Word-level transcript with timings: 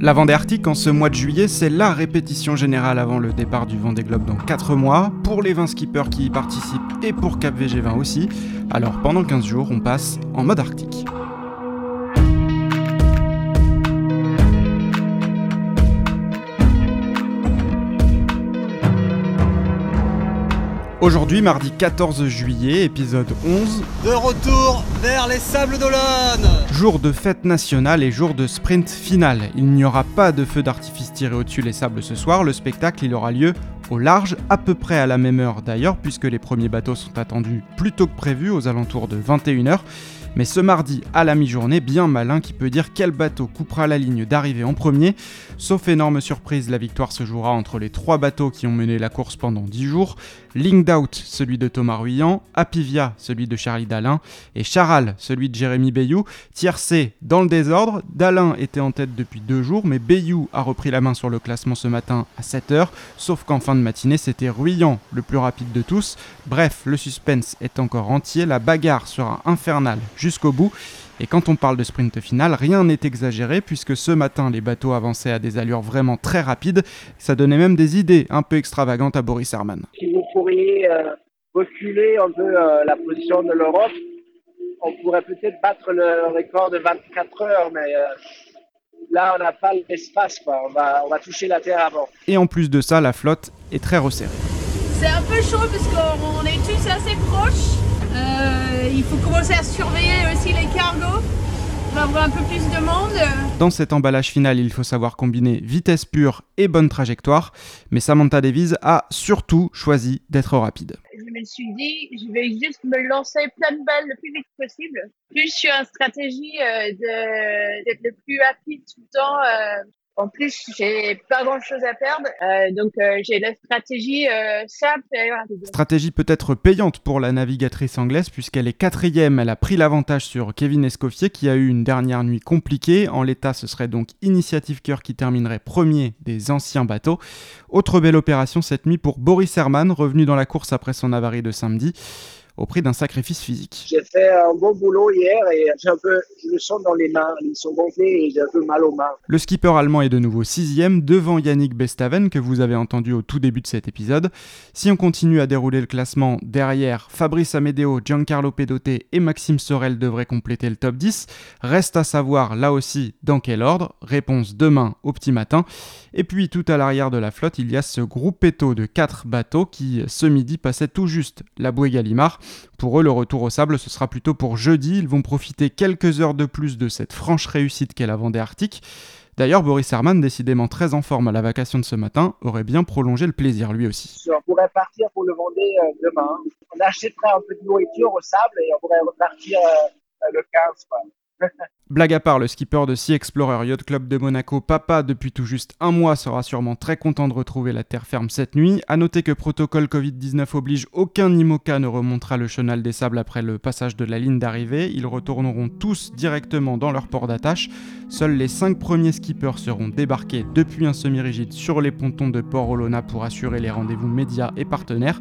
La 0.00 0.12
Vendée 0.12 0.32
Arctique 0.32 0.66
en 0.66 0.74
ce 0.74 0.90
mois 0.90 1.08
de 1.08 1.14
juillet, 1.14 1.48
c'est 1.48 1.70
la 1.70 1.92
répétition 1.92 2.56
générale 2.56 2.98
avant 2.98 3.18
le 3.18 3.32
départ 3.32 3.66
du 3.66 3.78
Vendée 3.78 4.02
Globe 4.02 4.24
dans 4.24 4.34
4 4.34 4.74
mois, 4.74 5.12
pour 5.22 5.40
les 5.40 5.52
20 5.52 5.68
skippers 5.68 6.10
qui 6.10 6.26
y 6.26 6.30
participent 6.30 6.80
et 7.02 7.12
pour 7.12 7.38
Cap 7.38 7.58
VG20 7.58 7.96
aussi. 7.96 8.28
Alors 8.70 9.00
pendant 9.02 9.24
15 9.24 9.44
jours, 9.44 9.68
on 9.70 9.80
passe 9.80 10.18
en 10.34 10.44
mode 10.44 10.58
arctique. 10.58 11.04
Aujourd'hui, 21.04 21.42
mardi 21.42 21.70
14 21.70 22.28
juillet, 22.28 22.84
épisode 22.84 23.26
11. 23.44 23.82
De 24.06 24.10
retour 24.12 24.82
vers 25.02 25.28
les 25.28 25.38
Sables 25.38 25.76
d'Olonne 25.76 26.48
Jour 26.72 26.98
de 26.98 27.12
fête 27.12 27.44
nationale 27.44 28.02
et 28.02 28.10
jour 28.10 28.32
de 28.32 28.46
sprint 28.46 28.88
final. 28.88 29.50
Il 29.54 29.66
n'y 29.66 29.84
aura 29.84 30.02
pas 30.02 30.32
de 30.32 30.46
feu 30.46 30.62
d'artifice 30.62 31.12
tiré 31.12 31.34
au-dessus 31.34 31.60
les 31.60 31.74
sables 31.74 32.02
ce 32.02 32.14
soir. 32.14 32.42
Le 32.42 32.54
spectacle, 32.54 33.04
il 33.04 33.14
aura 33.14 33.32
lieu 33.32 33.52
au 33.90 33.98
large, 33.98 34.36
à 34.50 34.56
peu 34.56 34.74
près 34.74 34.98
à 34.98 35.06
la 35.06 35.18
même 35.18 35.40
heure 35.40 35.62
d'ailleurs, 35.62 35.96
puisque 35.96 36.24
les 36.24 36.38
premiers 36.38 36.68
bateaux 36.68 36.94
sont 36.94 37.18
attendus 37.18 37.62
plus 37.76 37.92
tôt 37.92 38.06
que 38.06 38.16
prévu, 38.16 38.50
aux 38.50 38.68
alentours 38.68 39.08
de 39.08 39.16
21h. 39.16 39.80
Mais 40.36 40.44
ce 40.44 40.58
mardi 40.58 41.00
à 41.12 41.22
la 41.22 41.36
mi-journée, 41.36 41.80
bien 41.80 42.08
malin 42.08 42.40
qui 42.40 42.52
peut 42.52 42.68
dire 42.68 42.92
quel 42.92 43.12
bateau 43.12 43.46
coupera 43.46 43.86
la 43.86 43.98
ligne 43.98 44.24
d'arrivée 44.24 44.64
en 44.64 44.74
premier. 44.74 45.14
Sauf 45.58 45.86
énorme 45.86 46.20
surprise, 46.20 46.68
la 46.70 46.78
victoire 46.78 47.12
se 47.12 47.24
jouera 47.24 47.50
entre 47.50 47.78
les 47.78 47.90
trois 47.90 48.18
bateaux 48.18 48.50
qui 48.50 48.66
ont 48.66 48.72
mené 48.72 48.98
la 48.98 49.10
course 49.10 49.36
pendant 49.36 49.60
10 49.60 49.84
jours. 49.84 50.16
Linged 50.56 50.90
Out, 50.90 51.14
celui 51.14 51.56
de 51.56 51.68
Thomas 51.68 51.96
Ruyant, 51.96 52.42
Apivia, 52.54 53.14
celui 53.16 53.46
de 53.46 53.54
Charlie 53.54 53.86
Dalin, 53.86 54.20
et 54.56 54.64
Charal, 54.64 55.14
celui 55.18 55.48
de 55.48 55.54
Jérémy 55.54 55.92
Bayou. 55.92 56.24
Tiercé 56.52 57.14
dans 57.22 57.42
le 57.42 57.48
désordre, 57.48 58.02
Dalin 58.12 58.54
était 58.58 58.80
en 58.80 58.90
tête 58.90 59.14
depuis 59.14 59.40
deux 59.40 59.62
jours, 59.62 59.86
mais 59.86 60.00
Bayou 60.00 60.48
a 60.52 60.62
repris 60.62 60.90
la 60.90 61.00
main 61.00 61.14
sur 61.14 61.30
le 61.30 61.38
classement 61.38 61.76
ce 61.76 61.86
matin 61.86 62.26
à 62.38 62.42
7h, 62.42 62.88
sauf 63.16 63.44
qu'en 63.44 63.60
fin 63.60 63.73
de 63.74 63.80
matinée, 63.80 64.16
c'était 64.16 64.50
Ruyant 64.50 64.98
le 65.12 65.22
plus 65.22 65.38
rapide 65.38 65.72
de 65.72 65.82
tous. 65.82 66.16
Bref, 66.46 66.82
le 66.84 66.96
suspense 66.96 67.56
est 67.60 67.78
encore 67.78 68.10
entier, 68.10 68.46
la 68.46 68.58
bagarre 68.58 69.06
sera 69.06 69.40
infernale 69.44 69.98
jusqu'au 70.16 70.52
bout. 70.52 70.72
Et 71.20 71.26
quand 71.26 71.48
on 71.48 71.54
parle 71.54 71.76
de 71.76 71.84
sprint 71.84 72.20
final, 72.20 72.54
rien 72.54 72.82
n'est 72.82 72.98
exagéré 73.04 73.60
puisque 73.60 73.96
ce 73.96 74.10
matin 74.10 74.50
les 74.50 74.60
bateaux 74.60 74.92
avançaient 74.92 75.30
à 75.30 75.38
des 75.38 75.58
allures 75.58 75.80
vraiment 75.80 76.16
très 76.16 76.40
rapides. 76.40 76.82
Ça 77.18 77.36
donnait 77.36 77.58
même 77.58 77.76
des 77.76 77.98
idées 77.98 78.26
un 78.30 78.42
peu 78.42 78.56
extravagantes 78.56 79.14
à 79.14 79.22
Boris 79.22 79.54
Herman. 79.54 79.82
Si 79.98 80.12
vous 80.12 80.24
pourriez 80.32 80.90
euh, 80.90 81.14
reculer 81.54 82.16
un 82.16 82.30
peu 82.32 82.42
euh, 82.42 82.84
la 82.84 82.96
position 82.96 83.44
de 83.44 83.52
l'Europe, 83.52 83.92
on 84.82 84.92
pourrait 85.02 85.22
peut-être 85.22 85.60
battre 85.62 85.92
le 85.92 86.34
record 86.34 86.70
de 86.70 86.78
24 86.78 87.42
heures, 87.42 87.70
mais 87.72 87.94
euh, 87.94 88.04
là 89.10 89.34
on 89.36 89.42
n'a 89.42 89.52
pas 89.52 89.72
l'espace, 89.88 90.38
on 90.46 90.72
va, 90.72 91.02
on 91.04 91.08
va 91.08 91.18
toucher 91.18 91.48
la 91.48 91.60
terre 91.60 91.86
avant. 91.86 92.08
Et 92.26 92.36
en 92.36 92.46
plus 92.46 92.70
de 92.70 92.80
ça, 92.80 93.00
la 93.00 93.12
flotte 93.12 93.50
est 93.72 93.82
très 93.82 93.98
resserrée. 93.98 94.30
C'est 95.00 95.06
un 95.06 95.22
peu 95.22 95.42
chaud 95.42 95.58
parce 95.58 95.86
qu'on 95.88 96.46
est 96.46 96.58
tous 96.58 96.88
assez 96.88 97.16
proches. 97.26 97.78
Euh, 98.14 98.88
il 98.92 99.02
faut 99.02 99.16
commencer 99.16 99.54
à 99.54 99.62
surveiller 99.62 100.32
aussi 100.32 100.48
les 100.52 100.66
cargos. 100.74 101.22
On 101.90 101.94
va 101.94 102.02
avoir 102.02 102.24
un 102.24 102.30
peu 102.30 102.42
plus 102.44 102.58
de 102.58 102.80
monde. 102.80 103.28
Dans 103.58 103.70
cet 103.70 103.92
emballage 103.92 104.30
final, 104.30 104.58
il 104.58 104.72
faut 104.72 104.82
savoir 104.82 105.16
combiner 105.16 105.60
vitesse 105.62 106.04
pure 106.04 106.42
et 106.56 106.66
bonne 106.66 106.88
trajectoire, 106.88 107.52
mais 107.90 108.00
Samantha 108.00 108.40
Davies 108.40 108.72
a 108.82 109.04
surtout 109.10 109.70
choisi 109.72 110.22
d'être 110.28 110.58
rapide. 110.58 110.96
Je 111.44 111.62
me 111.62 111.68
suis 111.68 111.74
dit, 111.74 112.18
je 112.18 112.32
vais 112.32 112.48
juste 112.50 112.82
me 112.84 112.98
lancer 113.08 113.40
plein 113.56 113.76
de 113.76 113.84
balles 113.84 114.08
le 114.08 114.16
plus 114.16 114.32
vite 114.32 114.46
possible. 114.56 115.10
Plus 115.30 115.42
je 115.42 115.54
suis 115.54 115.72
en 115.72 115.84
stratégie 115.84 116.58
euh, 116.60 116.92
d'être 117.84 118.02
le 118.02 118.12
plus 118.24 118.40
rapide 118.40 118.82
tout 118.86 119.00
le 119.00 119.08
temps. 119.12 119.40
euh, 119.42 119.82
en 120.16 120.28
plus, 120.28 120.64
j'ai 120.76 121.20
pas 121.28 121.42
grand 121.42 121.60
chose 121.60 121.82
à 121.82 121.94
perdre, 121.94 122.28
euh, 122.40 122.70
donc 122.72 122.92
euh, 123.00 123.18
j'ai 123.24 123.40
la 123.40 123.52
stratégie 123.54 124.28
euh, 124.28 124.62
simple. 124.68 125.02
Stratégie 125.64 126.12
peut-être 126.12 126.54
payante 126.54 127.00
pour 127.00 127.18
la 127.18 127.32
navigatrice 127.32 127.98
anglaise 127.98 128.30
puisqu'elle 128.30 128.68
est 128.68 128.72
quatrième, 128.74 129.40
elle 129.40 129.48
a 129.48 129.56
pris 129.56 129.76
l'avantage 129.76 130.24
sur 130.24 130.54
Kevin 130.54 130.84
Escoffier 130.84 131.30
qui 131.30 131.48
a 131.48 131.56
eu 131.56 131.66
une 131.66 131.82
dernière 131.82 132.22
nuit 132.22 132.38
compliquée. 132.38 133.08
En 133.08 133.24
l'état, 133.24 133.54
ce 133.54 133.66
serait 133.66 133.88
donc 133.88 134.10
Initiative 134.22 134.82
Cœur 134.82 135.02
qui 135.02 135.16
terminerait 135.16 135.58
premier 135.58 136.14
des 136.20 136.52
anciens 136.52 136.84
bateaux. 136.84 137.18
Autre 137.68 137.98
belle 137.98 138.16
opération 138.16 138.62
cette 138.62 138.86
nuit 138.86 138.98
pour 138.98 139.18
Boris 139.18 139.56
Herman, 139.56 139.90
revenu 139.90 140.26
dans 140.26 140.36
la 140.36 140.46
course 140.46 140.72
après 140.72 140.92
son 140.92 141.12
avarie 141.12 141.42
de 141.42 141.50
samedi, 141.50 141.92
au 142.56 142.66
prix 142.66 142.82
d'un 142.82 142.92
sacrifice 142.92 143.40
physique. 143.40 143.84
J'ai 143.88 144.02
fait 144.02 144.30
un 144.30 144.54
bon 144.54 144.74
boulot 144.74 145.10
hier 145.10 145.40
et 145.52 145.66
j'ai 145.82 145.88
un 145.88 145.96
peu, 146.00 146.20
je 146.42 146.50
le 146.52 146.58
sens 146.58 146.82
dans 146.82 146.94
les 146.94 147.08
mains, 147.08 147.34
ils 147.42 147.56
sont 147.56 147.72
gonflés 147.72 148.26
et 148.26 148.30
j'ai 148.30 148.40
un 148.40 148.48
peu 148.52 148.64
mal 148.64 148.84
aux 148.84 148.94
mains. 148.94 149.10
Le 149.26 149.38
skipper 149.38 149.76
allemand 149.76 150.02
est 150.02 150.08
de 150.08 150.18
nouveau 150.18 150.44
sixième 150.44 151.00
devant 151.00 151.38
Yannick 151.38 151.74
Bestaven 151.74 152.30
que 152.30 152.38
vous 152.38 152.60
avez 152.60 152.76
entendu 152.76 153.12
au 153.12 153.22
tout 153.22 153.38
début 153.38 153.60
de 153.60 153.66
cet 153.66 153.88
épisode. 153.88 154.30
Si 154.72 154.90
on 154.90 154.96
continue 154.96 155.40
à 155.40 155.46
dérouler 155.46 155.80
le 155.80 155.86
classement, 155.86 156.38
derrière 156.42 157.08
Fabrice 157.10 157.54
Amedeo, 157.54 158.00
Giancarlo 158.04 158.52
Pedote 158.52 158.88
et 158.88 159.20
Maxime 159.20 159.58
Sorel 159.58 159.98
devraient 159.98 160.26
compléter 160.26 160.70
le 160.70 160.76
top 160.76 160.96
10. 160.96 161.26
Reste 161.60 161.96
à 161.96 162.04
savoir 162.04 162.54
là 162.56 162.72
aussi 162.72 163.14
dans 163.22 163.40
quel 163.40 163.62
ordre. 163.62 163.94
Réponse 164.02 164.56
demain 164.56 164.94
au 165.02 165.12
petit 165.12 165.32
matin. 165.32 165.64
Et 166.12 166.22
puis 166.24 166.48
tout 166.48 166.64
à 166.68 166.76
l'arrière 166.76 167.10
de 167.10 167.18
la 167.18 167.30
flotte, 167.30 167.58
il 167.58 167.70
y 167.72 167.76
a 167.76 167.82
ce 167.82 168.00
groupetto 168.00 168.74
de 168.74 168.86
4 168.86 169.26
bateaux 169.26 169.66
qui 169.66 170.02
ce 170.06 170.26
midi 170.26 170.58
passait 170.58 170.88
tout 170.88 171.06
juste 171.06 171.42
la 171.58 171.72
bouée 171.72 171.90
Gallimard. 171.90 172.38
Pour 172.78 173.00
eux, 173.00 173.02
le 173.02 173.10
retour 173.10 173.42
au 173.42 173.50
sable, 173.50 173.78
ce 173.78 173.90
sera 173.90 174.08
plutôt 174.08 174.34
pour 174.34 174.56
jeudi. 174.56 174.98
Ils 174.98 175.08
vont 175.08 175.22
profiter 175.22 175.70
quelques 175.70 176.20
heures 176.20 176.34
de 176.34 176.46
plus 176.46 176.78
de 176.78 176.88
cette 176.88 177.12
franche 177.12 177.46
réussite 177.46 177.94
qu'est 177.94 178.06
la 178.06 178.16
Vendée 178.16 178.38
Arctique. 178.38 178.82
D'ailleurs, 179.36 179.64
Boris 179.64 179.92
Herman, 179.92 180.20
décidément 180.20 180.68
très 180.68 180.94
en 180.94 181.02
forme 181.02 181.26
à 181.26 181.32
la 181.32 181.42
vacation 181.42 181.80
de 181.80 181.84
ce 181.84 181.96
matin, 181.96 182.36
aurait 182.40 182.62
bien 182.62 182.84
prolongé 182.84 183.26
le 183.26 183.32
plaisir 183.32 183.72
lui 183.72 183.86
aussi. 183.88 184.24
On 184.30 184.40
pourrait 184.42 184.68
partir 184.72 185.08
pour 185.12 185.24
le 185.24 185.34
Vendée 185.34 185.74
euh, 185.82 185.92
demain. 186.02 186.28
On 186.74 186.80
achèterait 186.80 187.30
un 187.34 187.40
peu 187.48 187.54
de 187.60 187.66
nourriture 187.66 188.12
au 188.12 188.20
sable 188.20 188.60
et 188.60 188.70
on 188.76 188.80
pourrait 188.80 189.00
repartir 189.04 189.58
euh, 189.58 190.26
le 190.32 190.40
15. 190.52 190.86
Quoi. 190.88 191.00
Blague 191.90 192.14
à 192.14 192.20
part, 192.20 192.38
le 192.38 192.46
skipper 192.46 192.86
de 192.86 192.94
Sea 192.94 193.12
Explorer 193.12 193.66
Yacht 193.66 193.84
Club 193.84 194.08
de 194.08 194.16
Monaco, 194.16 194.62
papa 194.62 195.02
depuis 195.02 195.32
tout 195.32 195.44
juste 195.44 195.74
un 195.80 195.92
mois, 195.92 196.16
sera 196.16 196.42
sûrement 196.42 196.76
très 196.76 196.96
content 196.96 197.28
de 197.28 197.34
retrouver 197.34 197.72
la 197.72 197.84
terre 197.84 198.06
ferme 198.06 198.30
cette 198.30 198.56
nuit. 198.56 198.80
A 198.88 198.96
noter 198.96 199.22
que 199.22 199.32
protocole 199.32 199.84
Covid-19 199.84 200.56
oblige, 200.56 200.86
aucun 200.92 201.30
IMOCA 201.30 201.78
ne 201.78 201.86
remontera 201.86 202.38
le 202.38 202.48
chenal 202.48 202.82
des 202.82 202.92
sables 202.92 203.18
après 203.18 203.42
le 203.42 203.58
passage 203.58 203.96
de 203.96 204.04
la 204.06 204.18
ligne 204.18 204.38
d'arrivée. 204.38 204.90
Ils 204.94 205.06
retourneront 205.06 205.68
tous 205.68 206.10
directement 206.16 206.78
dans 206.78 206.90
leur 206.90 207.06
port 207.06 207.26
d'attache. 207.26 207.68
Seuls 208.08 208.34
les 208.34 208.48
5 208.48 208.78
premiers 208.78 209.12
skippers 209.12 209.58
seront 209.58 209.88
débarqués 209.88 210.46
depuis 210.54 210.86
un 210.86 210.94
semi-rigide 210.94 211.52
sur 211.52 211.82
les 211.82 211.92
pontons 211.92 212.28
de 212.28 212.40
Port 212.40 212.70
Olona 212.70 213.02
pour 213.02 213.24
assurer 213.24 213.60
les 213.60 213.70
rendez-vous 213.70 214.08
médias 214.08 214.52
et 214.56 214.64
partenaires. 214.64 215.20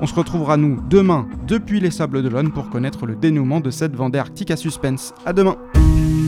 On 0.00 0.06
se 0.06 0.14
retrouvera 0.14 0.56
nous 0.56 0.80
demain 0.88 1.28
depuis 1.46 1.78
les 1.78 1.90
Sables 1.90 2.22
d'Olonne 2.22 2.52
pour 2.52 2.68
connaître 2.68 3.06
le 3.06 3.14
dénouement 3.14 3.60
de 3.60 3.70
cette 3.70 3.94
Vendée 3.94 4.18
Arctique 4.18 4.50
à 4.50 4.56
suspense. 4.56 5.14
À 5.24 5.32
demain 5.32 5.56
Thank 5.90 6.14
you. 6.14 6.19